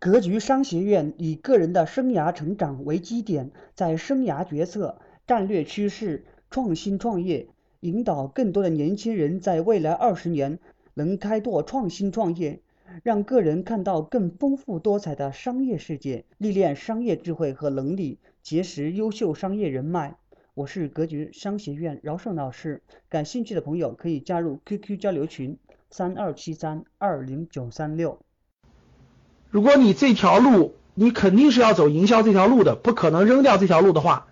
[0.00, 7.48] 格局商学院以个人的生涯成长为基点，在生涯决策、战略趋势、创新创业，
[7.80, 10.60] 引导更多的年轻人在未来二十年
[10.94, 12.60] 能开拓创新创业，
[13.02, 20.16] 让个人看到更丰富多彩的商业世界，历练商业智慧和能力，结识优秀商业人脉。
[20.54, 25.58] 我是格局商学院饶胜老师，感兴趣的朋友可以加入 QQ 交流群：
[25.90, 28.20] 三二七三二零九三六。
[29.50, 34.26] 如果你这条路你肯定是要走营销这条路的，不可能扔掉这条路的话，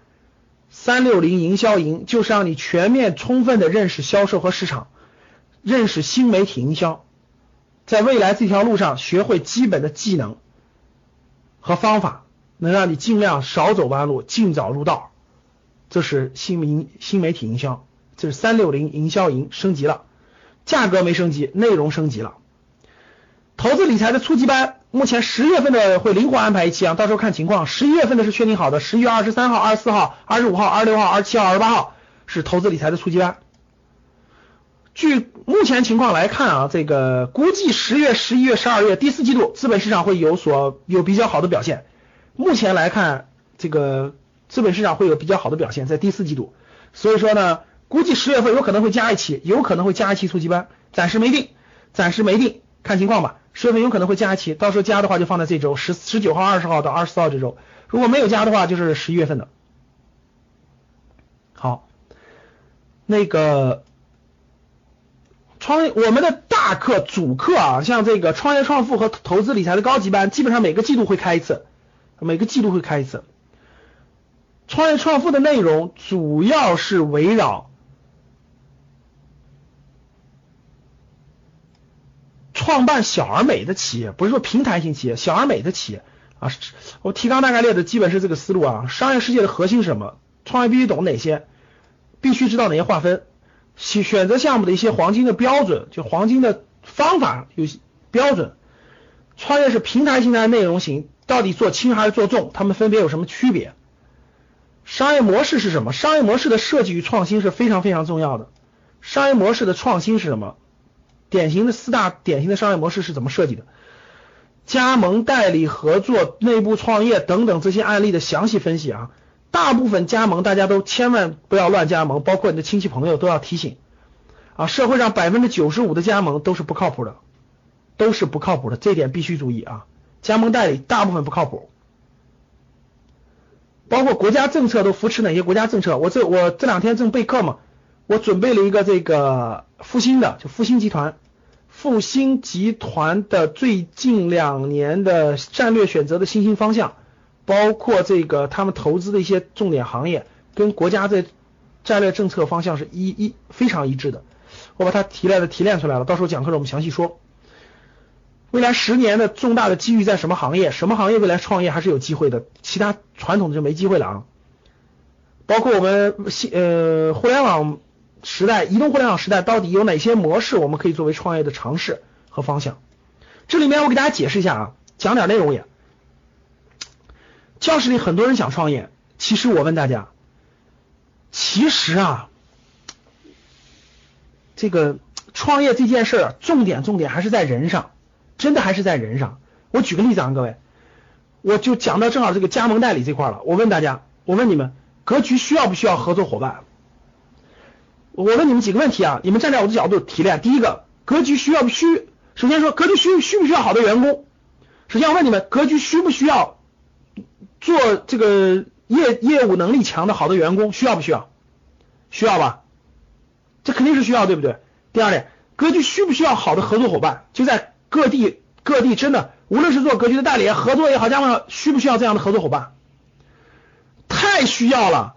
[0.69, 4.89] 三六零营销营就是让你全面充分的认识销售和市场，
[5.63, 7.05] 认识新媒体营销，
[7.87, 10.37] 在未来这条路上学会基本的技能
[11.61, 12.25] 和方法，
[12.59, 15.13] 能让你尽量少走弯路，尽早入道。
[15.89, 17.87] 这是新媒新媒体营销，
[18.17, 20.03] 这是三六零营销营升级了，
[20.65, 22.39] 价格没升级，内容升级了。
[23.69, 27.67] 投资理财的初级班，目前十月份的会灵活安排一期啊，到时候看情况。
[27.67, 33.39] 十一月份的是确定好的，十一月二十三号、二十四号、二十五号、二十六号、二十七号、二十八号是投资理财的初级班。
[34.95, 41.87] 据目前情况来看啊，这个估计十月、十一月、十二月第四季度资本市场会有所有比较好的表现。
[42.37, 43.27] 目前来看，
[43.59, 44.15] 这个
[44.49, 46.55] 资本市场会有比较好的表现在第四季度，
[46.93, 51.49] 所以说呢，估计十月份有可能会加一期，有可能会加一期初级班，暂时没定，
[51.93, 53.39] 暂时没定，看情况吧。
[53.59, 57.57] 十月份有可能会加一期，到时候加的话就放在这周十十九号、二十号到二十四号这周。
[57.89, 59.49] 如果没有加的话，就是十一月份的。
[61.55, 61.89] 好，
[63.07, 63.83] 那个
[65.59, 71.65] 创业我们的大课主课啊，像这个创业创富和投资理财的高级班，基本上每个季度会开一次，
[72.19, 73.25] 每个季度会开一次。
[74.69, 77.71] 创业创富的内容主要是围绕。
[82.57, 86.03] 创办小而美的企业，不是说平台型企业，小而美的企业
[86.41, 86.51] 啊。
[87.03, 88.87] 我提纲大概列的基本是这个思路啊。
[88.89, 90.17] 商业世界的核心是什么？
[90.47, 91.47] 创业必须懂哪些？
[92.23, 93.23] 必须知道哪些划分？
[93.77, 97.67] 选选择项目的一些黄金的标准，就黄金的方法有
[98.11, 98.55] 标准。
[99.37, 102.51] 创业是平台型的内容型，到底做轻还是做重？
[102.55, 103.75] 它们分别有什么区别？
[104.87, 105.93] 商业模式是什么？
[105.93, 108.49] 商业模式的设计与创新是非常非常重要的。
[109.03, 110.57] 商业模式的创新是什么？
[111.31, 113.65] 典型的四大典型的商业模式是怎么设计的？
[114.65, 119.11] 加盟、代理、合作、内部创业等等这些案例的详细分析啊。
[119.53, 123.77] 大部分加盟大家都千万不要乱加盟，包括你的亲戚朋友都要提醒
[124.57, 124.67] 啊。
[124.67, 127.15] 社会上百分之九十五的加盟都是不靠谱的，
[127.97, 129.87] 都是不靠谱的，这点必须注意啊。
[130.21, 131.71] 加盟代理大部分不靠谱，
[133.89, 135.97] 包括国家政策都扶持哪些国家政策？
[135.97, 137.59] 我这我这两天正备课嘛。
[138.09, 141.17] 我准备了一个这个复兴的，就复兴集团，
[141.69, 146.95] 复兴集团的最近两年的战略选择的新兴方向，
[147.45, 150.25] 包括这个他们投资的一些重点行业，
[150.55, 151.25] 跟国家的
[151.83, 154.23] 战略政策方向是一一非常一致的。
[154.77, 157.19] 我把它提炼的提炼出来了，到时候讲课时我们详细说。
[158.53, 160.71] 未来十年的重大的机遇在什么行业？
[160.71, 162.45] 什么行业未来创业还是有机会的？
[162.63, 164.23] 其他传统的就没机会了啊。
[165.47, 167.81] 包括我们新呃互联网。
[168.29, 172.81] 时代，移动互联网时代到底有哪些模式我们可以作为创业的尝试和方向？
[173.47, 175.65] 这里面我给大家解释一下啊，讲点内容也。
[177.61, 180.09] 教室里很多人想创业，其实我问大家，
[181.31, 182.29] 其实啊，
[184.57, 184.99] 这个
[185.33, 187.93] 创业这件事儿，重点重点还是在人上，
[188.39, 189.39] 真的还是在人上。
[189.71, 190.57] 我举个例子啊，各位，
[191.43, 193.41] 我就讲到正好这个加盟代理这块了。
[193.45, 194.73] 我问大家，我问你们，
[195.05, 196.65] 格局需要不需要合作伙伴？
[198.17, 200.41] 我问你们几个问题啊，你们站在我的角度提炼。
[200.41, 202.09] 第一个，格局需要不需？
[202.35, 204.25] 首先说，格局需需不需要好的员工？
[204.89, 206.59] 首先我问你们，格局需不需要
[207.61, 210.73] 做这个业业务能力强的好的员工？
[210.73, 211.29] 需要不需要？
[212.11, 212.61] 需要吧？
[213.65, 214.57] 这肯定是需要，对不对？
[214.95, 217.27] 第二点，格局需不需要好的合作伙伴？
[217.35, 222.73] 就在各地各地，真的，无论是做格局的代理合作也好，加盟需不需要这样的合作伙伴？
[224.09, 225.17] 太需要了。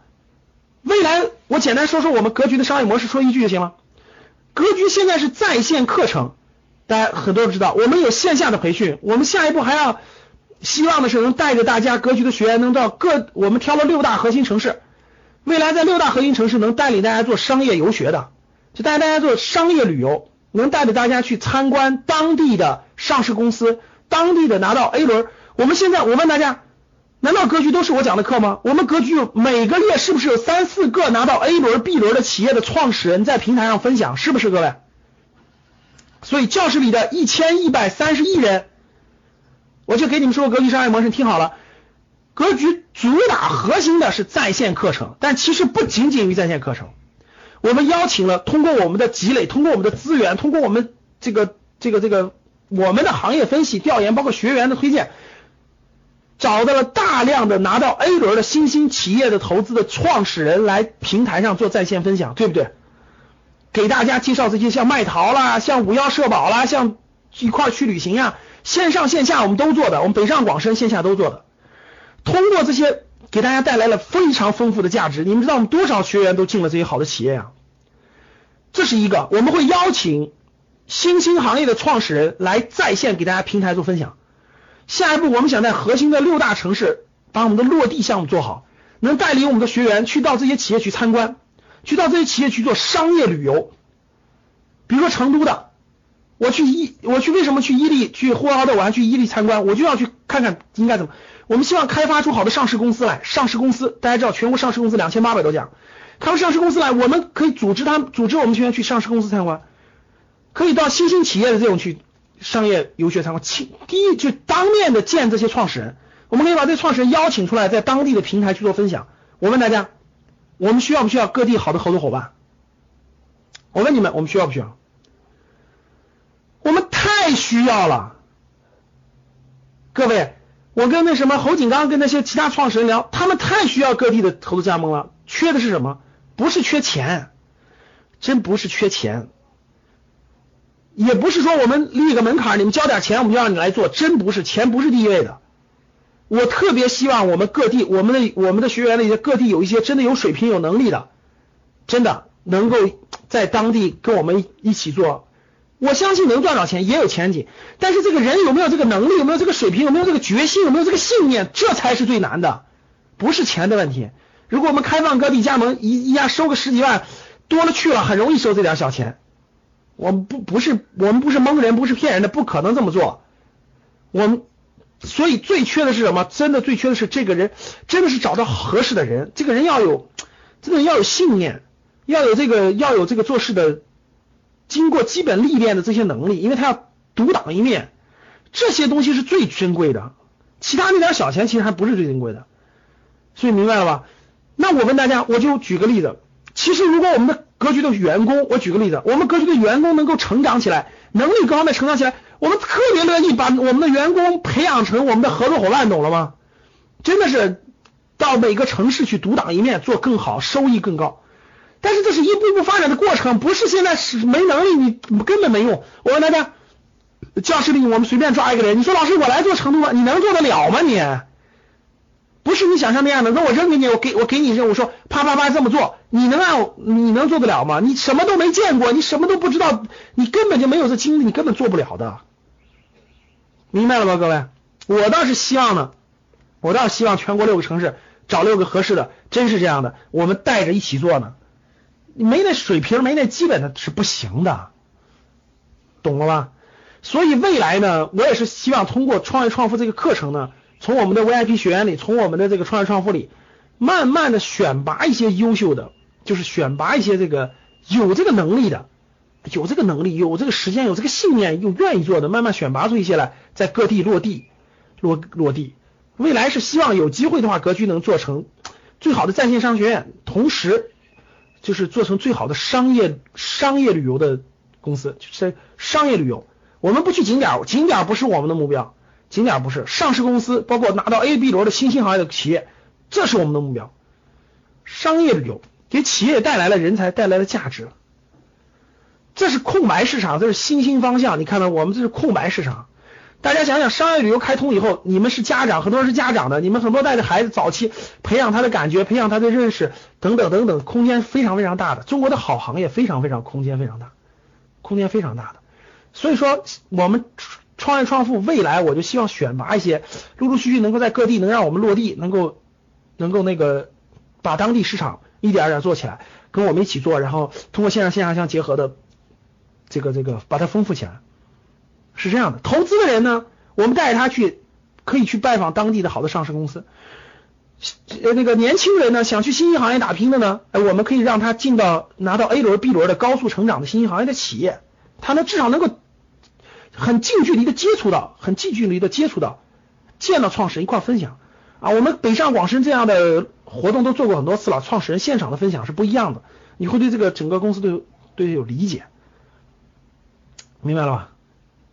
[0.89, 3.75] 未来我简单说说我们格局的商业模式，说一句就行了。
[4.55, 6.33] 格局现在是在线课程，
[6.87, 9.99] 大家很多人知道，我们有线下的培训，我们下一步还要
[10.61, 14.81] 希望的是能带着大家格局的学员能到各，我们挑了六大核心城市，
[15.43, 18.29] 未来在六大核心城市能带领大家做商业游学的，
[18.73, 23.77] 就带大家做商业旅游，能带着大家去参观当地的上市公司，
[24.09, 25.27] 当地的拿到 A 轮。
[25.55, 26.63] 我们现在我问大家，
[27.21, 28.59] 难道格局都是我讲的课吗？
[28.63, 34.15] 我们格局每个月是不是有三四个拿到 A 轮、B 轮的企业的创始人在平台上分享？
[34.15, 34.73] 是不是各位？
[36.21, 38.65] 所以教室里的一千一百三十亿人，
[39.85, 41.53] 我就给你们说格局商业模式，听好了。
[42.33, 46.89] 格局主打核心的是在线课程，但其实不仅仅于在线课程。
[47.59, 52.33] 我们邀请了通过我们的积累，通过我们的资源，通过我们这个这个这个
[52.69, 55.11] 我们的行业分析调研，包括学员的推荐，
[56.39, 62.71] 找到了大量的拿到 A 轮的新兴企业的投资的创始人来平台上做在线分享，对不对？
[63.71, 66.95] 给大家介绍这些像麦淘啦，像五幺社保啦，像
[67.37, 71.43] 一块去旅行呀，线上线下我们都做的，我们北上广深线下都做的。
[72.23, 75.25] 通过这些给大家带来了非常丰富的价值。
[75.25, 77.47] 你们知道我们多少学员都进了这些好的企业呀？
[78.71, 80.31] 这是一个，我们会邀请
[80.87, 84.15] 新兴行业的创始人来在线给大家平台做分享。
[84.89, 88.65] 下一步我们想在核心的六大城市把我们的落地项目做好，
[88.99, 91.37] 能带领我们的学员去到这些企业去参观。
[91.85, 93.71] 去到这些企业去做商业旅游，
[94.87, 95.69] 比如说成都的，
[96.37, 101.11] 我去伊，我去为什么去伊利去呼和浩特，我还去伊利参观，我就要去看看应该怎么。
[101.47, 105.69] 我们希望开发出好的上市公司来，上市公司大家知道，全国上市公司两千八百多家，
[106.19, 109.61] 他们上市公司来，我们可以组织他们，组织我们学员去上市公司参观，
[110.51, 111.99] 可以到新兴企业的这种去
[112.39, 113.41] 商业游学参观。
[113.43, 115.97] 第第一就当面的见这些创始人，
[116.29, 119.07] 我们可以把这创始人邀请出来，在当地的平台去做分享。
[119.39, 119.89] 我问大家。
[120.61, 122.33] 我们需要不需要各地好的合作伙伴？
[123.71, 124.77] 我问你们，我们需要不需要？
[126.61, 128.17] 我们太需要了。
[129.93, 130.35] 各位，
[130.73, 135.11] 我跟那什么侯景刚跟那些其他创始人聊，他们太需要各地的投资加盟了。
[135.25, 136.01] 缺的是什么？
[136.35, 137.29] 不是缺钱，
[138.19, 139.29] 真不是缺钱，
[140.99, 145.37] 也不是说我们立个门槛，你们交点钱，我们就让你来做，真不是，钱不是第一位的。
[146.27, 151.07] 我特别希望我们各地，我们的我们的学员里各地有一些真的有水平、有能力的，
[151.87, 152.75] 真的能够
[153.29, 155.29] 在当地跟我们一起做。
[155.77, 157.47] 我相信能赚到钱，也有前景。
[157.79, 162.65] 但是这个人有没有这个能力，有没有这个水平，有没有这个决心，有没有这个信念，这才是最难的，
[163.15, 164.09] 不是钱的问题。
[164.49, 167.03] 如果我们开放各地加盟，一一家收个十几万，
[167.47, 169.17] 多了去了，很容易收这点小钱。
[169.99, 173.21] 我们不不是我们不是蒙人，不是骗人的，不可能这么做。
[174.11, 174.43] 我们。
[175.01, 176.25] 所以最缺的是什么？
[176.25, 177.51] 真的最缺的是这个人，
[177.87, 179.31] 真的是找到合适的人。
[179.33, 180.09] 这个人要有，
[180.61, 181.63] 真的要有信念，
[182.05, 183.79] 要有这个要有这个做事的，
[184.67, 187.93] 经过基本历练的这些能力，因为他要独当一面，
[188.51, 190.11] 这些东西是最珍贵的。
[190.59, 192.45] 其他那点小钱其实还不是最珍贵的。
[193.35, 194.03] 所以明白了吧？
[194.57, 196.19] 那我问大家，我就举个例子，
[196.55, 202.15] 其实如果我们的格局的员工，我举个例子，我们格局的员工能够成长起来，能力高的成长起来。
[202.39, 206.33] 我们特别乐意把我们的员工培养成我们的合作伙伴，懂了吗？
[207.03, 207.61] 真的是
[208.17, 211.21] 到每个城市去独当一面，做更好，收益更高。
[211.81, 215.83] 但是这是一步步发展的过程，不是现在是没能力，你根本没用。
[216.03, 216.53] 我问大家，
[217.43, 220.79] 教室里我们随便抓一个人，你说老师我来做成都吧，你能做得了吗？
[220.81, 220.97] 你？
[222.49, 227.79] 不是你想象那样的，那我扔给你，我给我给你任务，说啪啪啪这么做，你能按你能做得了吗？
[227.79, 229.83] 你什么都没见过，你什么都不知道，
[230.15, 232.21] 你根本就没有这经历，你根本做不了的。
[233.69, 234.45] 明白了吧，各位？
[234.87, 235.91] 我倒是希望呢，
[236.59, 241.35] 我倒是希望全国六个城市找六个合适的，真是这样的，我们带着一起做呢。
[242.15, 244.69] 你没那水平，没那基本的是不行的，
[246.01, 246.49] 懂了吧？
[247.03, 250.49] 所以未来呢，我也是希望通过创业创富这个课程呢，
[250.79, 253.29] 从我们的 VIP 学员里，从我们的这个创业创富里，
[253.77, 255.91] 慢慢的选拔一些优秀的，
[256.23, 257.51] 就是选拔一些这个
[257.87, 258.87] 有这个能力的。
[259.53, 264.43] 有这个能力，有这个时间，有这个信念，又愿意做的，慢慢选拔出一些来，在各地落地，
[264.99, 265.75] 落落地。
[266.17, 268.45] 未来是希望有机会的话，格局能做成
[268.99, 270.91] 最好的在线商学院，同时
[271.61, 274.41] 就是做成最好的商业商业旅游的
[274.81, 276.45] 公司，就是商业旅游。
[276.81, 278.93] 我们不去景点，景点不是我们的目标，
[279.29, 282.67] 景点不是上市公司，包括拿到 A、B 轮的新兴行业的企业，
[283.09, 283.93] 这是我们的目标。
[284.85, 287.89] 商业旅游给企业带来了人才，带来了价值。
[289.35, 291.39] 这是空白市场，这是新兴方向。
[291.39, 292.87] 你看到我们这是空白市场。
[293.41, 302.03] 大家想想，商业旅游开通以后，你们是家长，很多人是家长的，你们很多带着孩子早期培养他的感觉，培养他的认识等等等等，空间非常非常大的。
[302.03, 304.11] 中国的好行业非常非常空间非常大，
[304.81, 305.59] 空间非常大的。
[306.11, 307.23] 所以说我们
[307.79, 310.03] 创业创富未来，我就希望选拔一些
[310.37, 312.61] 陆陆续续能够在各地能让我们落地，能够
[313.17, 313.89] 能够那个
[314.43, 316.19] 把当地市场一点一点做起来，
[316.51, 318.93] 跟我们一起做，然后通过线上线下相结合的
[319.89, 321.21] 这个这个把它丰富起来，
[322.13, 322.59] 是这样的。
[322.59, 324.59] 投资的人呢，我们带着他去
[325.05, 326.85] 可以去拜访当地的好的上市公司。
[328.21, 334.81] 呃，那个年轻人呢，想去新兴行业打拼的呢，哎，我们可以让他进到拿到 A 轮、B 轮的高速成长的新兴行业的企业，
[335.21, 335.97] 他呢至少能够
[336.99, 339.61] 很近距离的接触到，很近距离的接触到，
[340.19, 341.39] 见到创始人一块分享
[341.79, 341.91] 啊。
[341.91, 346.43] 我们北上广深这样的活动都做过很多次了，创始人现场的分享是不一样的，
[346.77, 348.03] 你会对这个整个公司都有
[348.35, 349.05] 对有理解，
[350.81, 351.29] 明白了吧？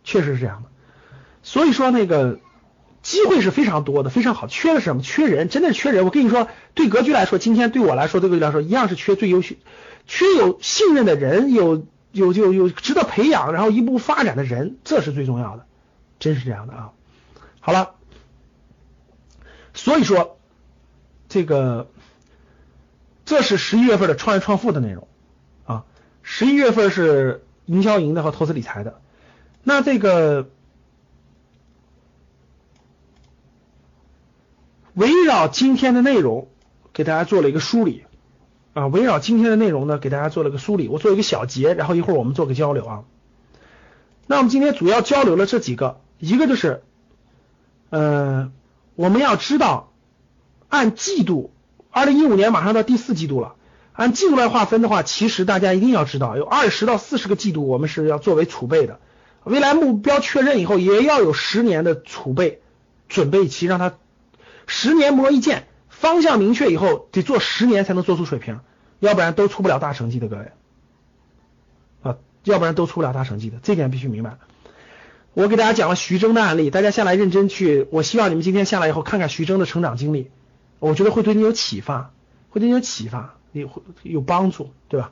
[0.03, 0.69] 确实是这样的，
[1.41, 2.39] 所以说那个。
[3.03, 4.47] 机会是非常多的，非常好。
[4.47, 5.01] 缺的是什么？
[5.01, 6.03] 缺人，真的是缺人。
[6.03, 9.55] 我跟你说，对格局来说，今天对我来说，对格局来说，一样是缺最优秀、
[10.07, 11.85] 缺有信任的人，有
[12.17, 15.65] 有有有值得培养，然后一步发展的人，这是最重要的，
[16.19, 16.91] 真是这样的啊。
[17.59, 17.95] 好了，
[19.73, 20.37] 所以说
[21.29, 21.89] 这个
[23.25, 25.07] 这是十一月份的创业创富的内容
[25.65, 25.85] 啊。
[26.23, 28.99] 十一月份是营销营的和投资理财的，
[29.63, 30.49] 那这个。
[34.93, 36.47] 围绕今天的内容，
[36.91, 38.06] 给大家做了一个梳理
[38.77, 38.87] 啊。
[38.87, 40.87] 围绕今天的内容呢，给大家做了个梳理。
[40.87, 43.03] 我做一个小结，然后一会儿我们做个交流啊。
[44.27, 46.83] 那我们今天主要交流了这几个，一个就是，
[47.89, 48.51] 呃，
[48.95, 49.91] 我们要知道
[50.69, 51.51] 按季度，
[51.91, 53.55] 二零一五年马上到第四季度了，
[53.93, 58.99] 按季度来划分的话，其实大家一定要知道，有二十到四十个季度，我们是要作为储备的。
[59.43, 62.61] 未来目标确认以后，也要有十年的储备
[63.07, 63.93] 准备期，让它。
[64.69, 65.65] 十年磨一剑，
[65.99, 68.59] 方向明确以后，得做十年才能做出水平，
[68.99, 70.51] 要不然都出不了大成绩的，各位
[72.03, 74.37] 啊，要不然都出不了大成绩的，这点必须明白。
[75.33, 80.29] 我给大家讲了徐峥的案例，大家下来认真去，我希望你们今天下来以后看看徐峥的成长经历，
[80.77, 82.11] 我觉得会对你有启发，
[82.51, 83.69] 会对你有启发，有
[84.03, 85.11] 有帮助，对吧？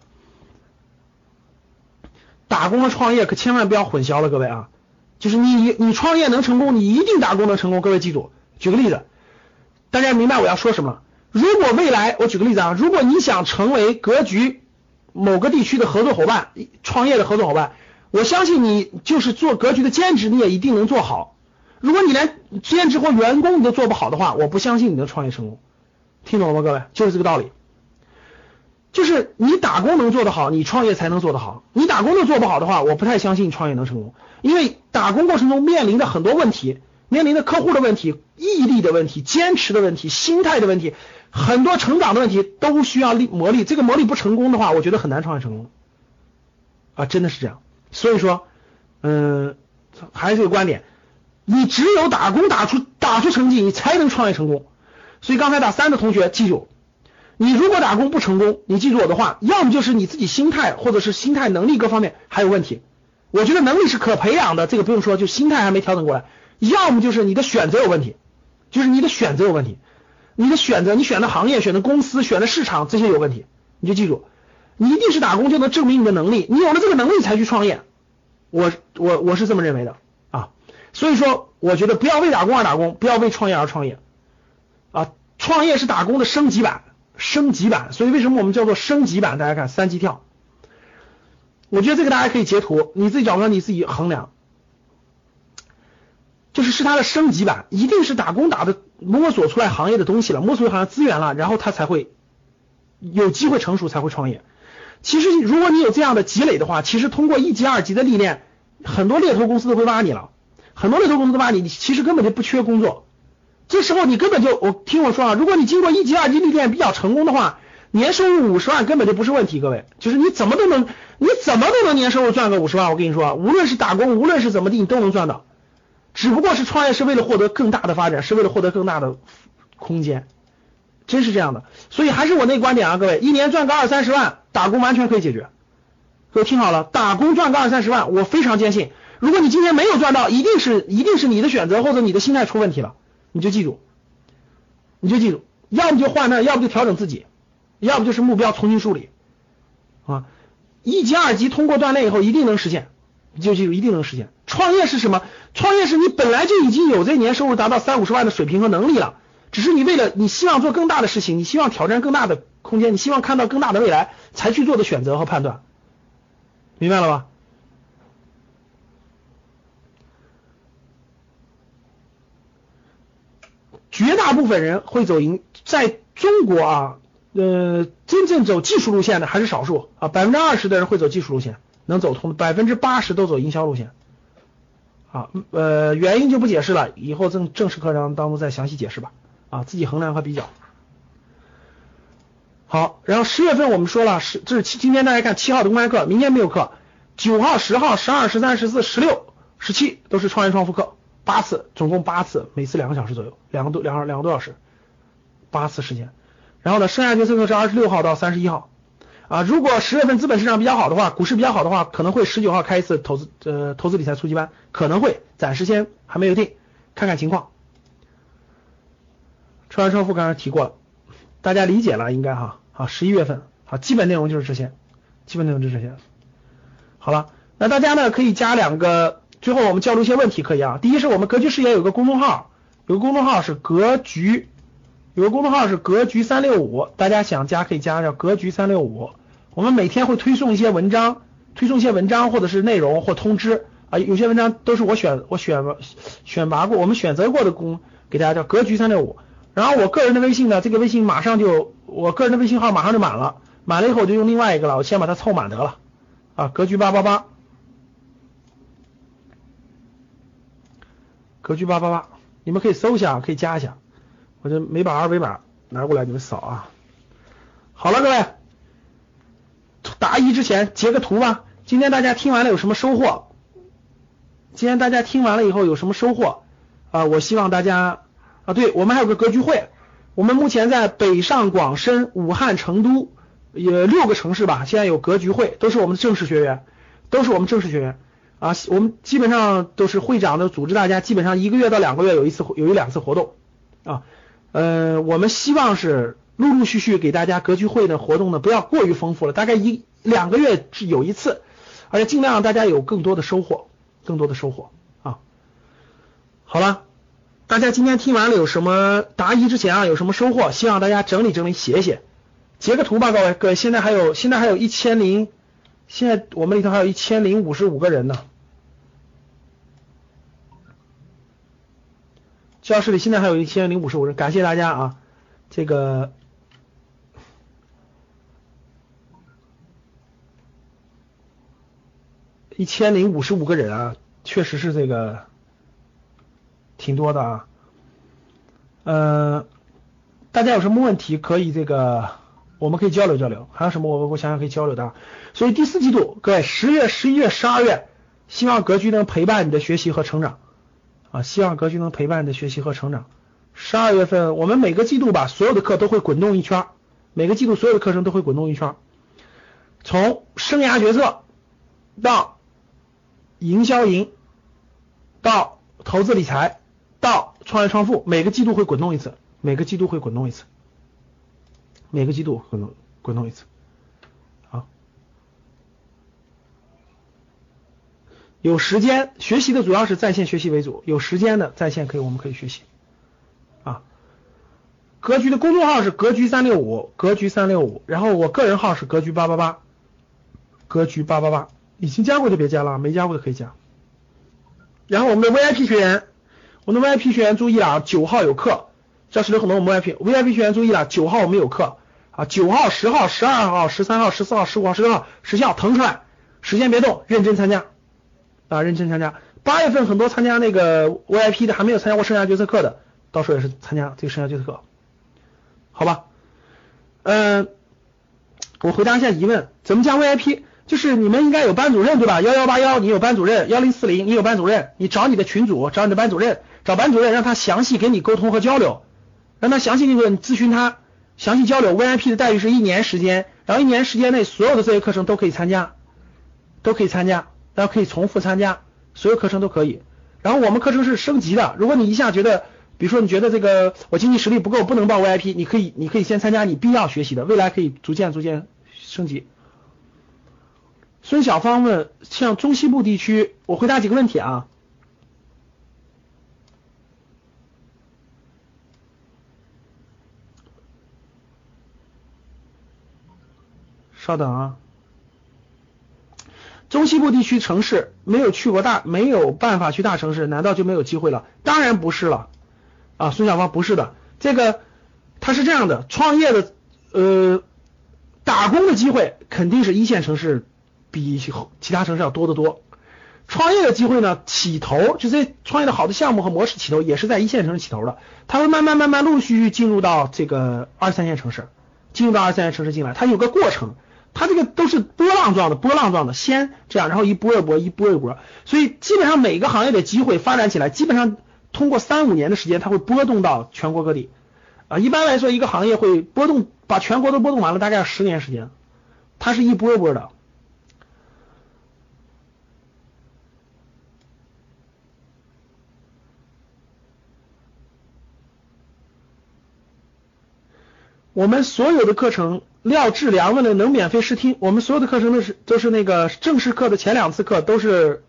[2.48, 4.70] 打工和创业可千万不要混淆了，各位啊，
[5.18, 9.02] 就是你你创业能成功，你一定打工能成功，各位记住，举个例子。
[9.96, 11.00] 大家明白我要说什么？
[11.32, 14.62] 如果未来，我举个例子啊，如果你想成为格局
[15.14, 16.50] 某个地区的合作伙伴、
[16.84, 17.72] 创业的合作伙伴，
[18.12, 21.38] 我相信你就是做格局的兼职，你也一定能做好。
[21.80, 25.60] 如果你连兼职或员工你都做不好的话，我不相信你能创业成功。
[26.26, 26.82] 听懂了吗，各位？
[26.92, 27.54] 就是这个道理。
[28.92, 31.64] 就是你打工能做得好，你创业才能做得好。
[31.72, 36.80] 你打工都做不好的话，我不太相信你创业能成功，因为打工过程中面临的很多问题。
[37.10, 40.94] 面临的客户的问题、毅力的问题、坚持的问题、心态的问题，
[41.30, 43.64] 很多成长的问题都需要力磨砺。
[43.64, 45.70] 这个磨砺不成功的话，我觉得很难创业成功
[46.96, 47.60] 啊，真的是这样。
[47.92, 48.48] 所以说，
[49.02, 49.56] 嗯，
[50.14, 50.84] 还是这个观点，
[51.46, 54.66] 你只有打工打出打出成绩，你才能创业成功。
[55.22, 56.68] 所以刚才打三的同学记住，
[57.38, 62.82] 你如果打工不成功，你记住我的话，要么就是你自己心态或者是心态能力各方面还有问题。
[63.32, 66.26] 我觉得能力是可培养的，这个不用说，就心态还没调整过来。
[66.60, 68.16] 要么就是你的选择有问题，
[68.72, 69.78] 就是你的选择有问题，
[70.36, 73.46] 你的选择，你选的行业、选的公司、选的市场这些有问题，
[73.80, 74.26] 你就记住，
[74.78, 77.82] 你一定是打工就能证明你的能力，你有了这个能力才去创业，
[78.50, 79.98] 我我我是这么认为的
[80.32, 80.50] 啊，
[80.94, 84.00] 所以说我觉得不要为打工而打工，不要为创业而创业
[84.92, 86.84] 啊，创业是打工的升级版，
[87.18, 89.38] 升级版，所以为什么我们叫做升级版？
[89.38, 90.24] 大家看三级跳，
[91.70, 94.32] 我觉得这个大家可以截图，你自己找个你自己衡量。
[96.56, 102.10] 就是是它的升级版，一定是打工打的摸索出来行业的东西了，摸索出行业资源了，然后他才会
[103.02, 104.42] 有机会成熟，才会创业。
[105.02, 108.44] 其实如果你有这样的积累的话，其实通过一级、二级的历练，
[108.86, 110.30] 很多猎头公司都会挖你了，
[110.74, 113.06] 很多猎头公司都挖你，你其实根本就不缺工作。
[113.68, 117.60] 这时候你根本就，我听我说啊，如果你经过一级、二级历练比较成功的话，
[117.92, 122.90] 年收入五十万根本就不是问题，各位，就是你怎么都能，你怎么都能年收入赚个五十万。
[122.92, 125.44] 我跟你说，无论是打工，无论是怎么地，你都能赚到。
[126.16, 129.18] 只不过是创业是为了获得更大的发展，是为了获得更大的
[129.76, 130.28] 空间，
[131.06, 131.66] 真是这样的。
[131.90, 135.50] 所以还是我那观点啊，各位，一年赚个二三十万，打工完全可以解决。
[136.32, 138.92] 各位听好了，打工赚个二三十万，我非常坚信。
[139.20, 142.96] 如果你今天没有赚到，一定是一定是你的选择或者你的心态出问题了。
[143.34, 143.82] 你就记住，
[145.02, 147.26] 你就记住，要么就换那，要不就调整自己，
[147.80, 149.10] 要不就是目标重新梳理
[150.06, 150.26] 啊。
[150.84, 152.88] 一级、二级通过锻炼以后，一定能实现。
[153.40, 154.30] 就就一定能实现。
[154.48, 155.22] 创业是什么？
[155.54, 159.16] 创业是你本来就已经有这年收入达到三五十万的水平和能力了，
[159.52, 165.64] 只是你为了你希望做更大的事情，你希望挑战更大的空间，你希望看到更大的未来才去做的选择和判断，
[166.78, 167.26] 明白了吧？
[173.92, 176.98] 绝大部分人会走赢，在中国啊，
[177.32, 181.56] 呃，真正走技术路线的还是少数啊，百分之二十的人会走技术路线。
[181.86, 183.92] 能走通的，百分之八十都走营销路线。
[185.12, 189.12] 啊，呃，原因就不解释了，以后正正式课程当中再详细解释吧。
[189.50, 190.50] 啊，自己衡量和比较。
[192.68, 196.72] 好，然后十月份我们说了，是这是，今天大家看七号的公开课，明天没有课，
[197.16, 204.56] 九号、十号、十二、十三、十四、十六、十七都是创业创富课，八次，总共八次，每次两个小时左右，两个多两两个多小时，
[205.52, 206.10] 八次时间。
[206.62, 208.70] 然后呢，剩下决策课是二十六号到三十一号。
[209.28, 216.52] 啊，如果十月份资本市场比较好的话，股市比较好的话，可能会十九号开一次投资呃投资理财初级班，可能会暂时先还没有定，
[216.94, 217.48] 看看情况。
[219.70, 220.74] 创业创富刚才提过了，
[221.42, 222.60] 大家理解了应该哈。
[222.72, 224.72] 好，十一月份好，基本内容就是这些，
[225.26, 225.94] 基本内容就是这些。
[227.00, 227.28] 好了，
[227.58, 230.78] 那大家呢可以加两个，最后我们交流一些问题可以啊。
[230.80, 232.52] 第一是我们格局视野有个公众号，
[232.86, 234.50] 有个公众号是格局。
[235.16, 239.12] 有个公众号是格局三六五，大家想加可以加，叫格局三六五。
[239.54, 241.22] 我们每天会推送一些文章，
[241.56, 245.64] 推送一些文章或者是内容或通知啊，有些文章都是我选我选
[246.26, 247.80] 选拔过，我们选择过的公
[248.10, 249.16] 给大家叫格局三六五。
[249.54, 255.78] 然后我个人的微信呢，这个微信马上就我个人的微信号马上就满了，满了以后我就用另外一个了，我先把它凑满得了
[256.36, 257.26] 啊，格局八八八，
[261.42, 262.10] 格局八八八，
[262.44, 263.78] 你们可以搜一下，可以加一下。
[264.46, 266.70] 我就没把二维码拿过来，你们扫啊。
[267.74, 268.26] 好了，各位，
[269.98, 271.46] 答疑之前截个图吧。
[271.66, 273.32] 今天大家听完了有什么收获？
[274.54, 276.44] 今天大家听完了以后有什么收获
[276.92, 277.06] 啊？
[277.06, 278.02] 我希望大家
[278.46, 279.70] 啊，对我们还有个格局会，
[280.14, 283.12] 我们目前在北上广深、武汉、成都
[283.52, 286.66] 有六个城市吧，现在有格局会，都是我们的正式学员，
[287.10, 287.98] 都是我们正式学员
[288.38, 288.54] 啊。
[288.68, 293.32] 我们基本上都是会长的组织，大家基本上一个月到两个月有一次有一两次活动
[293.84, 294.04] 啊。
[294.56, 301.42] 呃，我们希望是陆陆续续给大家格局会的活动呢，不要过于丰富了，大概一两个月只有一次，
[301.90, 303.68] 而且尽量让大家有更多的收获，
[304.06, 304.70] 更多的收获
[305.04, 305.18] 啊。
[306.46, 306.84] 好了，
[307.48, 310.50] 大家今天听完了有什么答疑之前啊，有什么收获？
[310.52, 312.02] 希望大家整理整理写写，
[312.58, 315.28] 截个图吧，各位各位，现在还有现在还有一千零，
[315.90, 318.20] 现在我们里头还有一千零五十五个人呢。
[322.66, 324.98] 教室里现在还有一千零五十五人，感谢大家啊！
[325.52, 326.12] 这个
[332.56, 335.26] 一千零五十五个人啊，确实是这个
[336.80, 337.46] 挺多的啊。
[338.84, 339.46] 呃，
[340.32, 342.10] 大家有什么问题可以这个，
[342.58, 343.48] 我们可以交流交流。
[343.54, 344.96] 还有什么我我想想可以交流的。
[345.36, 347.88] 所以第四季度，各位十月、十一月、十二月，
[348.28, 350.40] 希望格局能陪伴你的学习和成长。
[351.16, 353.06] 啊，希望格局能陪伴你的学习和成长。
[353.54, 356.66] 十二月份，我们每个季度吧，所有的课都会滚动一圈，
[357.14, 358.76] 每个季度所有的课程都会滚动一圈。
[359.86, 361.22] 从生涯决策
[362.02, 362.38] 到
[363.40, 364.12] 营销营，
[365.22, 366.60] 到投资理财，
[367.00, 370.44] 到创业创富，每个季度会滚动一次，每个季度会滚动一次，
[371.92, 373.46] 每个季度滚动滚动一次。
[378.46, 382.62] 有时间学习的主要是在线学习为主，有时间的在线可以，我们可以学习
[383.64, 383.82] 啊。
[385.00, 389.58] 格局的公众号是格局三六五，格局三六五，然后我个人号是格局八八八，
[390.68, 391.48] 格局八八八，
[391.80, 393.54] 已经加过就别加了，没加过的可以加。
[394.86, 396.04] 然后我们的 VIP 学员，
[396.66, 398.68] 我们的 VIP 学员注意了啊，九号有课，
[399.10, 401.78] 教室里很多我们 VIP，VIP 学员注意了，九号我们有课
[402.12, 406.02] 啊，九号、十号、十二号、十三号、十四号、十五号、十六号时效腾出来，
[406.44, 407.66] 时间别动，认真参加。
[408.48, 409.16] 啊，认真参加。
[409.44, 412.80] 八月份很多参加那个 VIP 的，还没有参加过生涯决策课的，
[413.12, 414.62] 到时候也是参加这个生涯决策课，
[415.72, 416.06] 好吧？
[417.04, 417.50] 嗯，
[418.62, 420.42] 我回答一下疑问，怎么加 VIP？
[420.66, 422.22] 就是你们应该有班主任对吧？
[422.22, 428.82] 幺幺八幺你有班主任，幺零四零你有班主任，你找你的群主，找你的班主任，找班主任让他详细给你沟通和交流，
[429.40, 430.78] 让他详细那个咨询他，
[431.18, 431.78] 详细交流。
[431.78, 435.76] VIP 的待遇是一年时间，然后一年时间内所有的这些课程都可以参加，
[436.64, 437.28] 都可以参加。
[437.56, 438.62] 大家可以重复参加，
[438.94, 439.82] 所有课程都可以。
[440.22, 442.46] 然后我们课程是升级的，如果你一下觉得，
[442.78, 449.26] 比如说你觉得这个我经济实力不够，不能报 VIP，你可以你可以先参加你必要学习的，未来可以逐渐逐渐升级。
[451.02, 454.48] 孙小芳问，像中西部地区，我回答几个问题啊。
[463.96, 464.58] 稍等啊。
[466.88, 471.26] 西部地区城市没有去过大，没有办法去大城市，难道就没有机会了？
[471.44, 472.28] 当然不是了。
[472.98, 474.62] 啊，孙小芳不是的，这个
[475.20, 476.54] 他是这样的，创业的
[476.94, 477.44] 呃
[478.24, 480.46] 打工的机会肯定是一线城市
[480.92, 482.62] 比其他城市要多得多。
[483.28, 491.48] 创业的机会呢，起头就这创业的好的项目和模式起头也是在一线城市起头的，它会慢慢慢慢陆续续进入到这个二三线城市，
[491.92, 493.76] 进入到二三线城市进来，它有个过程，
[494.16, 501.18] 它这个都是波浪状的，波浪状的，先这样，然后一波一波，一波一波，所以基本上每个行业的机会发展起来，基本上
[501.52, 504.10] 通过三五年的时间，它会波动到全国各地，
[504.70, 508.50] 啊，一般来说一个行业会波动，把全国都波动完了，大概十年时间，
[509.20, 510.10] 它是一波一波的。
[521.12, 524.38] 我们所有的课程，廖志良问的能免费试听。
[524.40, 528.04] 我们所有的课程都是都是那个正式课的前两次课都是，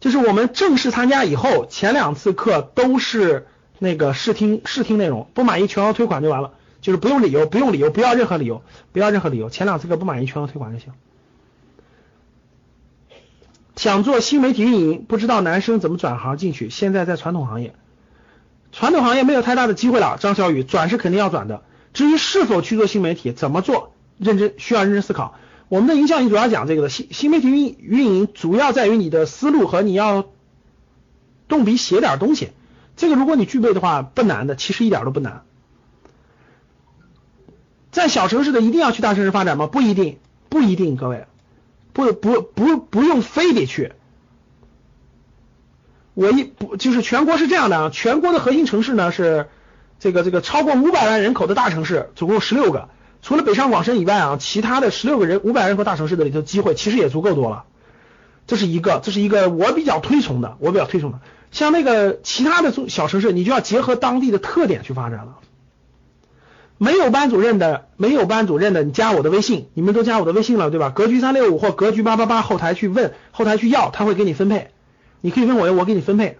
[0.00, 3.46] 就是我们正式参加以后，前两次课都是
[3.78, 5.28] 那个试听试听内容。
[5.34, 9.50] 不满意全额退款就完了，就是不用理由，不用理由，不要任何理由，不要任何理由。
[9.50, 10.92] 前两次课不满意全额退款就行。
[13.76, 16.70] 想做新媒体运营，不知道男生怎么转行进去。
[16.70, 17.76] 现在在传统行业，
[18.72, 20.16] 传统行业没有太大的机会了。
[20.18, 21.62] 张小雨转是肯定要转的。
[21.92, 23.91] 至于是否去做新媒体，怎么做，
[24.22, 25.34] 认真需要认真思考。
[25.68, 30.26] 我们的营销营主要讲这个的新新媒体运运营，主要在于你的思路和你要
[31.48, 32.52] 动笔写点东西。
[32.96, 35.42] 这个如果你具备的话，不难的，其实一点都不难。
[37.90, 39.66] 在小城市的一定要去大城市发展吗？
[39.66, 41.26] 不一定，不一定，各位，
[41.92, 43.92] 不不不不用非得去。
[46.14, 49.48] 我一不就是全国是这样的啊，全国的核心城市呢是。
[49.98, 52.88] 这个这个超过五百万人口的大城市总共十六个，
[53.22, 57.64] 除了北上广深以外啊，其他的十六个人五百人口大城市的里头机会其实也足够多了。
[58.48, 61.20] 这是一个，这是一个我比较推崇的，我比较推崇的。
[61.52, 65.36] 像那个其他的小城市，你就要结合当地的特点去发展了。
[66.78, 70.90] 没有班主任的，没有班主任的，你加我的微信，你们都加我的微信了对吧？
[70.90, 74.70] 格局三六五或格局八八八后台去问，后台去要，他会给你分配。
[75.20, 76.38] 你可以问我，我给你分配。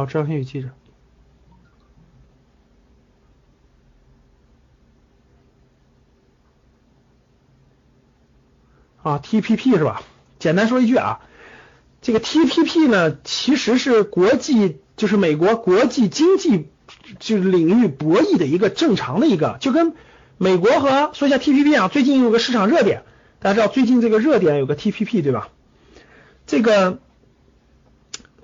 [0.00, 0.70] 好，张馨予记着。
[9.02, 10.02] 啊，TPP 是吧？
[10.38, 11.20] 简单说一句啊，
[12.00, 16.70] 这个 TPP 呢，其实是国际，就是美国国际经济
[17.18, 19.92] 就是领域博弈的一个正常的一个，就跟
[20.38, 23.02] 美国和说一下 TPP 啊，最近有个市场热点，
[23.38, 25.50] 大家知道最近这个热点有个 TPP 对吧？
[26.46, 27.00] 这个。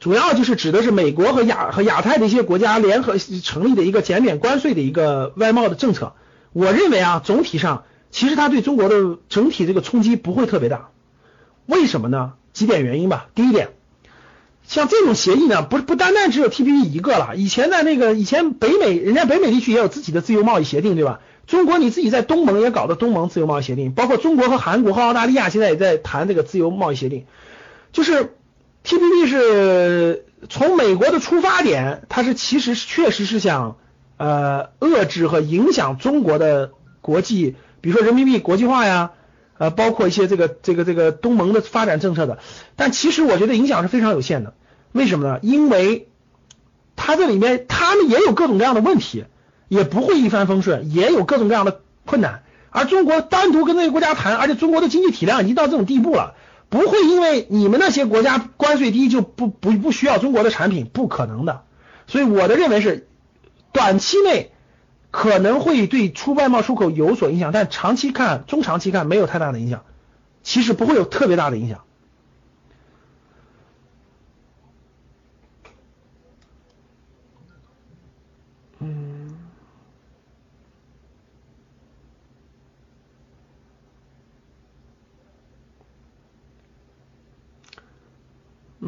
[0.07, 6.13] 主要就是指的是美国和亚和亚太的一些国家联合成立的一个减免关税的一个外贸的政策。
[6.53, 10.91] 我认为啊，总体上其实它对中国的整体这个冲击不会特别大。
[11.67, 12.35] 为什么呢？
[12.53, 13.27] 几点原因吧。
[13.35, 13.71] 第一点，
[14.65, 17.35] 像这种协议呢，不不单单只有 TPP 一个了。
[17.35, 21.19] 以前在那个以前北美，人家北美地区也有自己的自由贸易协定，对吧？
[21.49, 27.25] 中国你自己在东盟也搞的东盟自由贸易协定，包括中国和韩国和澳大利亚现在也在谈这个自由贸易协定，
[27.91, 28.36] 就是。
[28.87, 33.79] TPP 是从美国的出发点，它是其实确实是想
[34.17, 36.71] 呃遏制和影响中国的
[37.01, 39.11] 国际，比如说人民币国际化呀，
[39.59, 42.39] 呃包括一些这个这个这个东盟的发展政策的，
[42.77, 44.55] 但其实我觉得影响是非常有限的。
[44.93, 45.41] 为什么呢？
[45.43, 46.07] 因为
[46.95, 49.25] 它这里面他们也有各种各样的问题，
[49.67, 52.45] 也不会一帆风顺，也有各种各样的困难。
[52.71, 56.35] 而中国单独跟那些国家谈，而且中国的经济体量已经到这种地步了。
[56.69, 61.63] 不会因为你们那些国家关税低就不不不需要中国的产品，不可能的。
[62.07, 63.09] 所以我的认为是，
[63.73, 64.53] 短期内
[65.11, 69.85] 可能会对出外贸出口有所影响，但长期看、中长期看没有太大的影响，
[70.43, 71.85] 其实不会有特别大的影响。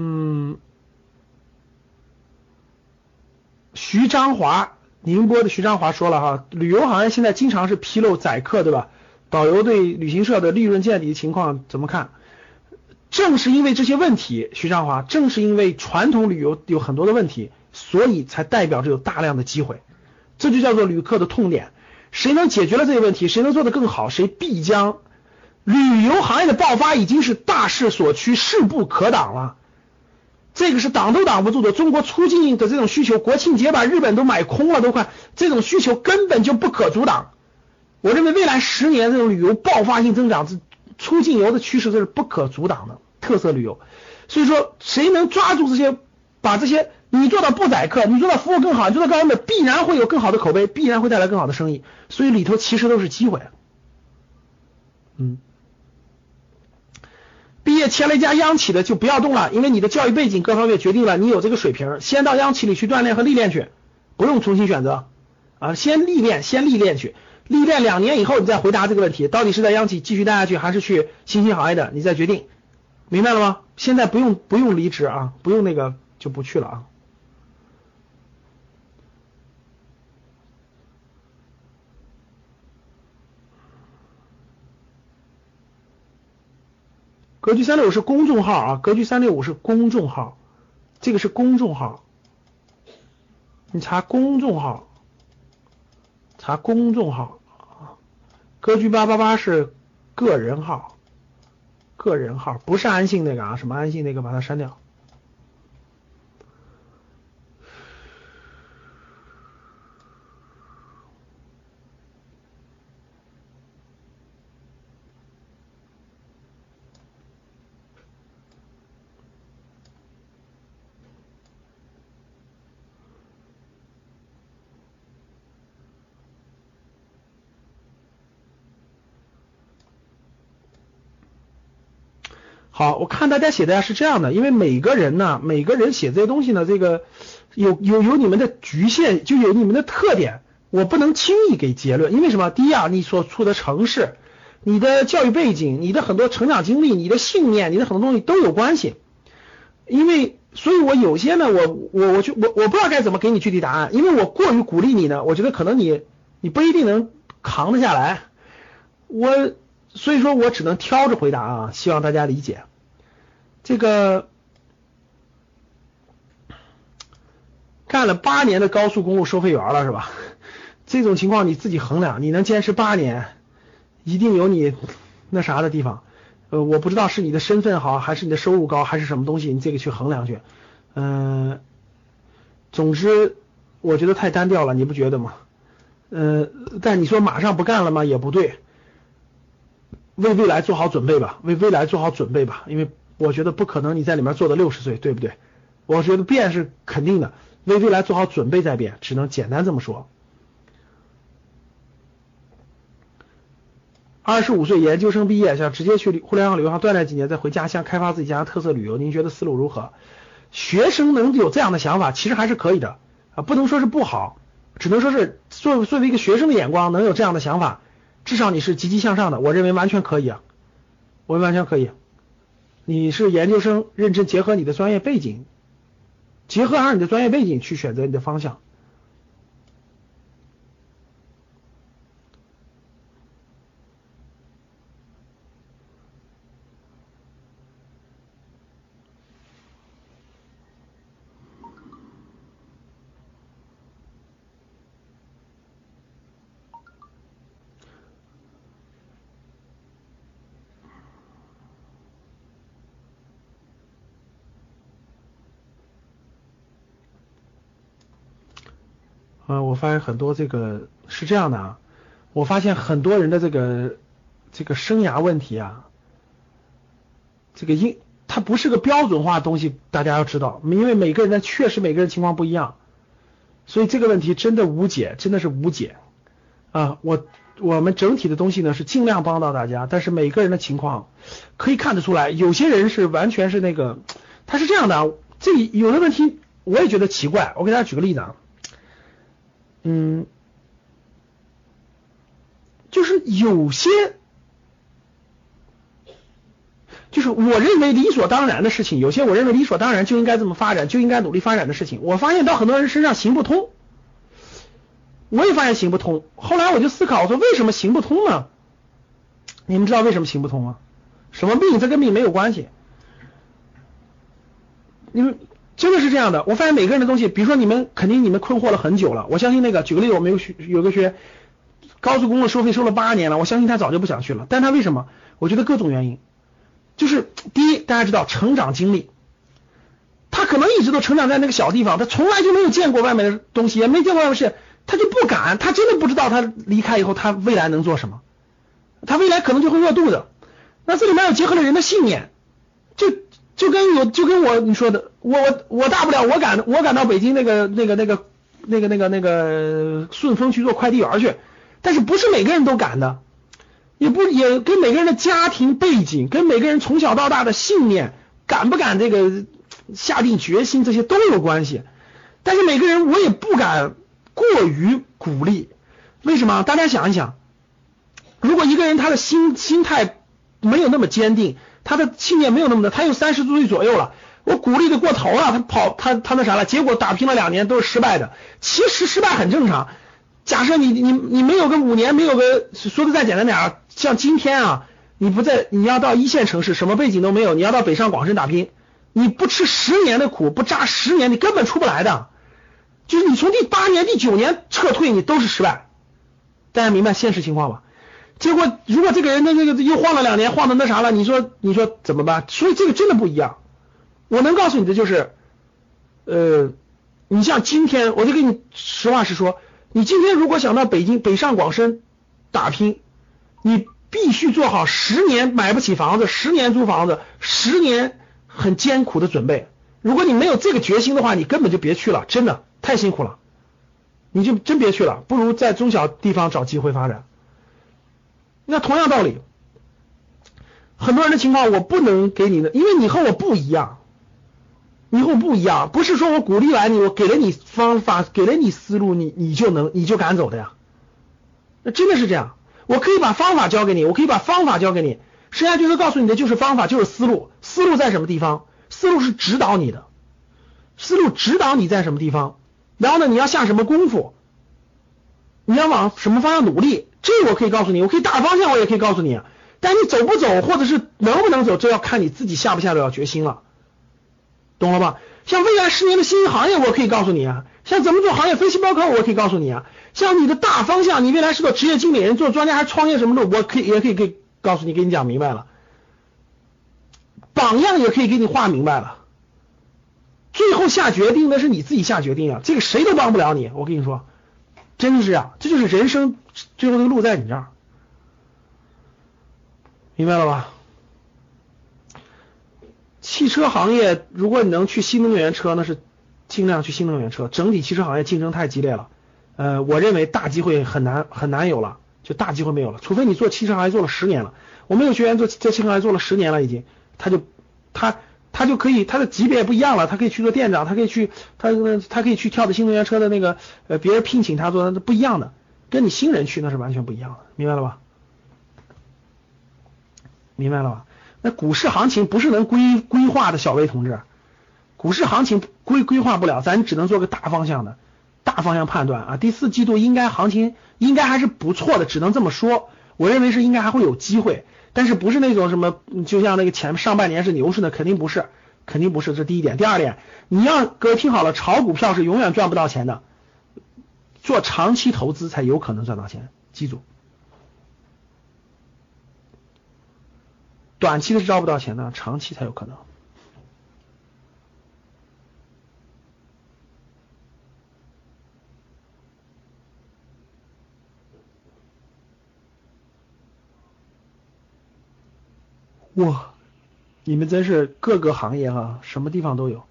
[0.01, 0.59] 嗯，
[3.75, 8.91] 徐章华，宁波的徐章华说了哈，旅游行业现在经常是披露宰客，对吧？
[9.29, 12.11] 导游对旅行社的利润见底情况怎么看？
[13.11, 19.83] 正是因为这些问题，徐章华，正是因为传统旅游有很多的问题，所以才代表着有大量的机会，
[20.39, 21.73] 这就叫做旅客的痛点。
[22.13, 24.99] 谁能解决了这些问题，谁能做得更好，谁必将
[25.65, 29.57] 旅游行业的爆发已经是大势所趋，势不可挡了。
[30.59, 31.71] 这个是挡都挡不住的。
[31.71, 37.31] 中国出境的这种需求，国庆节把日本都买空了，都快，这种需求根本就不可阻挡。
[38.01, 40.59] 我认为未来十年这种旅游爆发性增长，这
[40.99, 43.79] 出境游的趋势这是不可阻挡的特色旅游。
[44.27, 45.97] 所以说，谁能抓住这些，
[46.41, 51.85] 把这些你做到不宰客，你做到服务更好，你做到高本，必然会有更好的口碑，必然会带来更好的生意。
[52.09, 53.43] 所以里头其实都是机会。
[55.19, 55.39] 嗯，
[57.69, 63.67] 毕业签了一家央企的就不要动了，因为你的教育背景各方面决定了你有这个水平，先到央企里去锻炼和历练去，
[64.17, 65.05] 不用重新选择
[65.59, 67.15] 啊，先历练，先历练去。
[67.47, 72.45] 历练两年以后，你再回答这个问题，到底是在央企继续待下去，还是去新兴行业的，你再决定，
[73.11, 73.59] 明白了吗？
[73.77, 76.83] 现在不用不用离职啊，不用那个就不去了啊。
[87.49, 90.37] 格局三六五是公众号啊，格局三六五是公众号，
[91.01, 92.05] 这个是公众号，
[93.73, 94.87] 你查公众号。
[96.37, 97.97] 查公众号啊，
[98.61, 99.73] 格局八八八是
[100.15, 100.99] 个人号，
[101.97, 104.77] 个人号不是安信那个啊，什么安信那个把它删掉。
[132.79, 137.03] 好，我看大家写的呀是这样的，因为每个人呢，每个人写这些东西呢，这个
[137.57, 142.13] 有有有你们的局限，就有你们的特点，我不能轻易给结论。
[142.13, 142.51] 因为什么？
[142.51, 144.15] 第一啊，你所处的城市、
[144.63, 148.95] 你的教育背景、你的很多成长经历、你的信念、你的很多东西都有关系。
[149.89, 156.03] 因为，所以我有些呢，我我我就我我不知道该怎么给你具体答案，因为我过于鼓励你呢，我觉得可能你
[156.41, 157.11] 你不一定能
[157.43, 158.21] 扛得下来。
[159.09, 159.51] 我
[159.89, 162.61] 所以说我只能挑着回答啊，希望大家理解。
[163.69, 164.31] 这个
[167.87, 170.09] 干了八年的高速公路收费员了是吧？
[170.87, 173.27] 这种情况你自己衡量，你能坚持八年，
[174.05, 174.73] 一定有你
[175.29, 176.03] 那啥的地方。
[176.49, 180.39] 呃，我不知道是你的身份好，还是你的收入高，还是什么东西，你这个去衡量去。
[180.95, 181.61] 嗯，
[182.73, 183.37] 总之
[183.83, 185.35] 我觉得太单调了，你不觉得吗？
[186.09, 186.49] 呃，
[186.81, 188.03] 但你说马上不干了吗？
[188.03, 188.61] 也不对，
[190.15, 192.89] 为未来做好准备吧，为未来做好准备吧，因为。
[193.19, 195.33] 我觉得不可能，你在里面做到六十岁，对不对？
[195.87, 197.33] 我觉得变是肯定的，
[197.65, 200.09] 为未来做好准备再变，只能简单这么说。
[204.23, 209.93] 二十五岁研究生毕业，想直接去互联网旅游上锻炼几年，再回家乡开发自己家乡特色旅游，您觉得思路如何？
[210.51, 212.99] 学生能有这样的想法，其实还是可以的
[213.35, 214.39] 啊，不能说是不好，
[214.79, 217.81] 只能说是作作为一个学生的眼光，能有这样的想法，
[218.27, 220.43] 至少你是积极向上的，我认为完全可以啊，
[221.27, 221.91] 我完全可以。
[222.91, 225.45] 你是研究生，认真结合你的专业背景，
[226.49, 228.61] 结合上你的专业背景去选择你的方向。
[259.79, 261.79] 发现很多这个是这样的啊，
[262.35, 263.97] 我发现很多人的这个
[264.53, 265.87] 这个生涯问题啊，
[267.55, 272.75] 这个因它不是个标准化东西，大家要知道，因为每个人的确实每个人情况不一样，
[273.67, 275.97] 所以这个问题真的无解，真的是无解
[276.73, 276.99] 啊。
[277.01, 277.27] 我
[277.59, 281.09] 我们整体的东西呢是尽量帮到大家，但是每个人的情况
[281.57, 283.99] 可以看得出来，有些人是完全是那个，
[284.47, 285.07] 他是这样的啊，
[285.41, 288.35] 这有的问题我也觉得奇怪，我给大家举个例子啊。
[289.83, 290.27] 嗯，
[292.91, 293.89] 就是有些，
[297.11, 303.71] 就是我认为理所当然的事情，有些我认为理所当然就应该这么发展，就应该努力发展的事情，我发现到很多人身上行不通。
[305.31, 308.49] 我也发现行不通，后来我就思考，我说为什么行不通呢？
[309.67, 310.79] 你们知道为什么行不通吗？
[311.33, 311.79] 什么病？
[311.79, 312.69] 这跟病没有关系。
[315.13, 315.39] 你们。
[315.79, 321.15] 真的是这样的，我发现每个人的东西，比如说你们肯定你们困惑了很久了，我相信那个举个例子，我们有有个学
[322.01, 325.07] 高速公路收费收了八年了，我相信他早就不想去了，但他为什么？
[325.39, 326.19] 我觉得各种原因，
[326.97, 329.09] 就是第一，大家知道成长经历，
[330.33, 338.21] 他可能一直都成长在那个小地方，他从来就没有见过外面的东西，也没见过外面事，他就不敢，他真的不知道他离开以后他未来能做什么，
[339.07, 340.25] 他未来可能就会饿肚子。
[340.85, 342.31] 那这里面又结合了人的信念，
[342.97, 343.13] 就
[343.55, 348.27] 就跟有就跟我你说的，我我大不了我赶我赶到北京那个那个那个
[348.67, 351.35] 那个那个那个顺丰去做快递员去，
[351.83, 353.19] 但是不是每个人都敢的，
[353.99, 358.15] 也不也跟每个人的家庭背景，跟每个人从小到大的信念，
[358.47, 359.45] 敢不敢这个
[359.95, 361.83] 下定决心，这些都有关系。
[362.43, 363.95] 但是每个人我也不敢
[364.35, 365.69] 过于鼓励，
[366.23, 366.63] 为什么？
[366.63, 367.35] 大家想一想，
[368.41, 370.15] 如果一个人他的心心态。
[370.61, 374.13] 没有那么坚定，他的信念没有那么的，他有三十多岁左右了，
[374.49, 378.33] 我鼓励的过头了，他跑他他那啥了，结果打拼了两年都是失败的。
[378.61, 379.89] 其实失败很正常。
[380.47, 384.87] 假设你你你没有个五年，没有个说的再简单点儿，像今天啊，
[385.19, 388.71] 你不在，你要到一线城市，什么背景都没有，你要到北上广深打拼，
[389.13, 392.29] 你不吃十年的苦，不扎十年，你根本出不来的。
[393.07, 395.89] 就是你从第八年、第九年撤退，你都是失败。
[396.73, 397.83] 大家明白现实情况吧？
[398.39, 402.45] 结果，如果这个人那那个又晃了两年，晃的那啥了，你说你说怎么办？
[402.49, 403.58] 所以这个真的不一样。
[404.29, 405.33] 我能告诉你的就是，
[406.25, 406.73] 呃，
[407.29, 409.59] 你像今天，我就跟你实话实说，
[409.93, 412.03] 你今天如果想到北京北上广深
[412.51, 413.01] 打拼，
[413.63, 419.69] 你必须做好十年买不起房子，十年租房子，十年很艰苦的准备。
[420.01, 423.39] 如果你没有这个决心的话，你根本就别去了，真的太辛苦了，
[424.31, 427.25] 你就真别去了，不如在中小地方找机会发展。
[428.65, 429.39] 那同样道理，
[430.97, 433.98] 很多人的情况我不能给你的，因为你和我不一样，
[435.11, 440.73] 以后不一样，不是说我鼓励完你，我给了你方法，给了你思路，你你就能你就敢走的呀？
[441.83, 445.19] 那真的是这样，我可以把方法教给你，我可以把方法教给你，
[445.51, 448.65] 实际上就是告诉你的就是方法，就是思路，思路在什么地方？
[448.91, 450.05] 思路是指导你的，
[450.97, 452.57] 思路指导你在什么地方，
[452.99, 454.35] 然后呢，你要下什么功夫，
[455.65, 457.07] 你要往什么方向努力？
[457.23, 459.41] 这我可以告诉你，我可以大方向，我也可以告诉你，
[459.81, 463.63] 但你走不走，或者是能不能走，这要看你自己下不下得了决心了，
[464.79, 465.19] 懂了吧？
[465.45, 475.67] 像未来十年的新兴行业，我可以告诉你啊，像怎么做行业分析报告，我可以告诉你啊，像你的大方向，你未来是做职业经理人、做专家还是创业什么的，我可以也可以给告诉你，给你讲明白了，
[477.55, 479.19] 榜样也可以给你画明白了，
[480.53, 484.25] 最后下决定的是你自己下决定啊，这个谁都帮不了你，我跟你说。
[484.99, 486.35] 真是啊，这就是人生
[486.77, 487.69] 最后的路在你这儿，
[490.17, 490.71] 明白了吧？
[493.39, 495.99] 汽车行业，如果你能去新能源车，那是
[496.49, 497.47] 尽量去新能源车。
[497.47, 499.07] 整体汽车行业竞争太激烈了，
[499.55, 502.99] 呃，我认为大机会很难很难有了，就大机会没有了。
[503.01, 504.55] 除非你做汽车行业做了十年了，
[504.89, 506.83] 我们有学员做在汽车行业做了十年了，已经，
[507.17, 507.43] 他就
[507.93, 508.17] 他。
[508.51, 511.69] 他就可以，他的级别不一样了，他可以去做店长，他可以去，他
[512.09, 515.53] 他可以去跳的新能源车的那个，呃，别人聘请他做，那不一样的，
[515.91, 517.99] 跟你新人去那是完全不一样的，明白了吧？
[520.57, 521.05] 明白了吧？
[521.41, 524.21] 那股市行情不是能规规划的，小魏同志，
[524.97, 527.97] 股市行情规规划不了，咱只能做个大方向的，
[528.45, 529.37] 大方向判断啊。
[529.37, 534.65] 第四季度应该行情应该还是不错的，只能这么说，我认为是应该还会有机会。
[534.95, 538.47] 但是不是那种什么，就像那个前上半年是牛市的，肯定不是，
[538.85, 539.77] 肯定不是，这第一点。
[539.77, 543.23] 第二点，你要各位听好了，炒股票是永远赚不到钱的，
[544.43, 547.03] 做长期投资才有可能赚到钱，记住，
[550.99, 552.97] 短期的是赚不到钱的，长期才有可能。
[566.15, 566.53] 哇，
[567.23, 569.85] 你们真是各个行业哈，什么地方都有。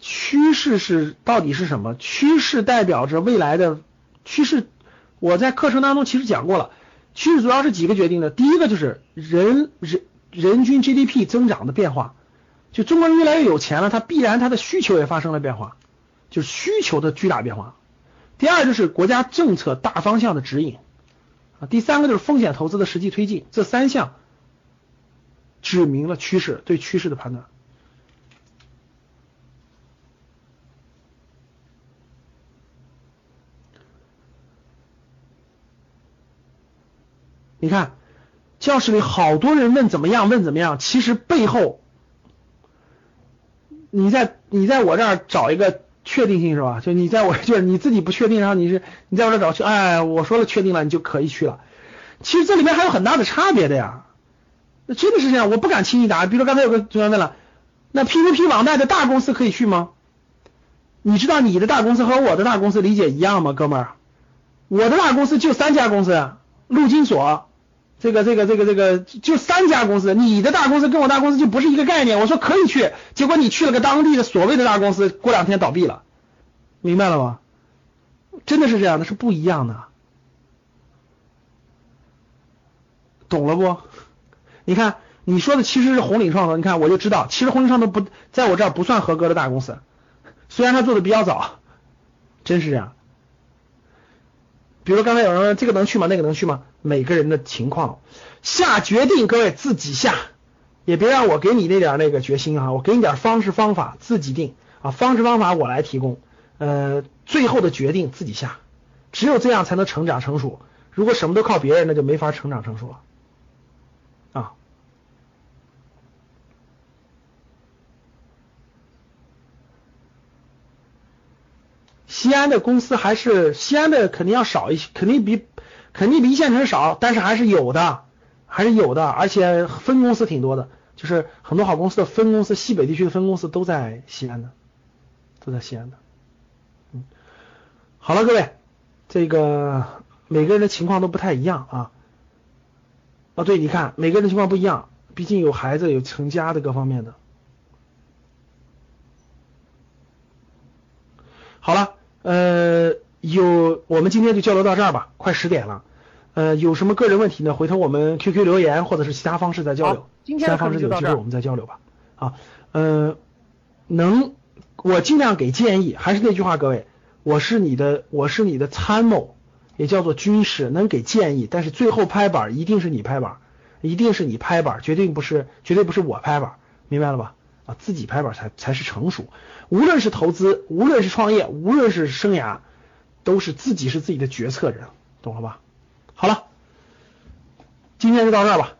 [0.00, 1.94] 趋势是到底是什么？
[1.96, 3.80] 趋势代表着未来的
[4.24, 4.66] 趋势。
[5.18, 6.70] 我在课程当中其实讲过了，
[7.14, 8.30] 趋势主要是几个决定的。
[8.30, 12.14] 第一个就是人人人均 GDP 增长的变化，
[12.72, 15.76] 就中国人越来越有钱了，他必然他的需求也发生了变化，
[16.30, 17.76] 就是需求的巨大变化。
[18.36, 20.76] 第二就是国家政策大方向的指引。
[21.60, 24.14] 啊第三个就是风险投资的实际推进，这三项
[25.62, 27.46] 指明了趋势，对趋势的判断。
[37.64, 37.92] 你看，
[38.60, 41.80] 教室里好多人问怎么样，问怎么样，其实背后，
[43.90, 45.80] 你在你在我这儿找一个。
[46.06, 46.82] 确定性是吧？
[46.84, 51.60] 就你在我就是你自己不确定，然后你是你在我这儿找去，哎，我说了确定了，你就可以去了。
[52.20, 54.04] 其实这里面还有很大的差别的呀。
[54.84, 56.26] 那真的是这样，我不敢轻易答。
[56.26, 57.36] 比如说刚才有个同学问了，
[57.90, 59.92] 那 P2P 网贷的大公司可以去吗？
[61.00, 63.92] 你知道你的大公司和我的大公司理解一样吗，哥们儿？
[64.68, 66.32] 我的大公司就三家公司，
[66.68, 67.48] 陆金所，
[68.04, 70.12] 这个这个这个这个就三家公司。
[70.12, 72.20] 你的大公司跟我大公司就不是一个概念。
[72.20, 76.02] 我说可以去，结果你去了个当地的所谓的大公司，过两天倒闭了，
[76.82, 77.38] 明白了吗？
[78.44, 79.84] 真的是这样的，是不一样的，
[83.30, 83.78] 懂了不？
[84.66, 89.78] 你看你说的其实是红岭创投，你看我就知道，其实红岭创投不在我这儿不算合格的大公司，
[90.50, 91.52] 虽然他做的比较早，
[92.44, 92.92] 真是这样。
[94.84, 96.06] 比如刚才有人问这个能去吗？
[96.06, 96.62] 那个能去吗？
[96.82, 98.00] 每个人的情况
[98.42, 100.14] 下决定，各位自己下，
[100.84, 106.20] 也别让我给你那点那个决心啊，我给你点方式方法，自己定啊，方式方法我来提供，
[106.58, 108.58] 呃，最后的决定自己下，
[109.10, 110.60] 只有这样才能成长成熟。
[110.90, 112.98] 如果什么都靠别人，那就没法成长成熟了
[122.24, 125.44] 西安的公司还是西安的肯定要少一些，肯定比
[125.92, 128.06] 肯定比一线城市少，但是还是有的，
[128.46, 134.52] 还是有的，而且分公司挺多的，就是很多好公司的分公司，西北地区的分公司都在西安的，
[135.44, 135.98] 都在西安的。
[136.92, 137.04] 嗯，
[137.98, 138.54] 好了，各位，
[139.10, 141.90] 这个每个人的情况都不太一样啊。
[143.34, 147.12] 啊，对，你看每个人的情况不一样，毕竟有孩子、有成家的各方面的。
[151.60, 151.96] 好了。
[152.24, 155.82] 呃，有我们今天就交流到这儿吧，快十点了。
[156.32, 157.52] 呃，有什么个人问题呢？
[157.52, 160.06] 回头我们 QQ 留言或者是其他方式再交流。
[160.24, 161.78] 今天方式有机会我们再交流吧。
[162.16, 162.32] 啊，
[162.72, 163.18] 呃，
[163.86, 164.32] 能
[164.78, 166.86] 我尽量给建议，还是那句话，各位，
[167.24, 169.36] 我是你的，我是你的参谋，
[169.76, 173.36] 也叫做军师，能给建议，但是最后拍板一定是你拍板，
[173.82, 176.54] 一定是你拍板，绝对不是，绝对不是我拍板，
[176.88, 177.34] 明白了吧？
[177.66, 179.28] 啊，自己拍板才才是成熟。
[179.68, 182.58] 无论是投资，无论是创业，无论是生涯，
[183.22, 184.88] 都是自己是自己的决策人，
[185.22, 185.60] 懂了吧？
[186.14, 186.44] 好了，
[187.98, 188.74] 今天就到这儿吧。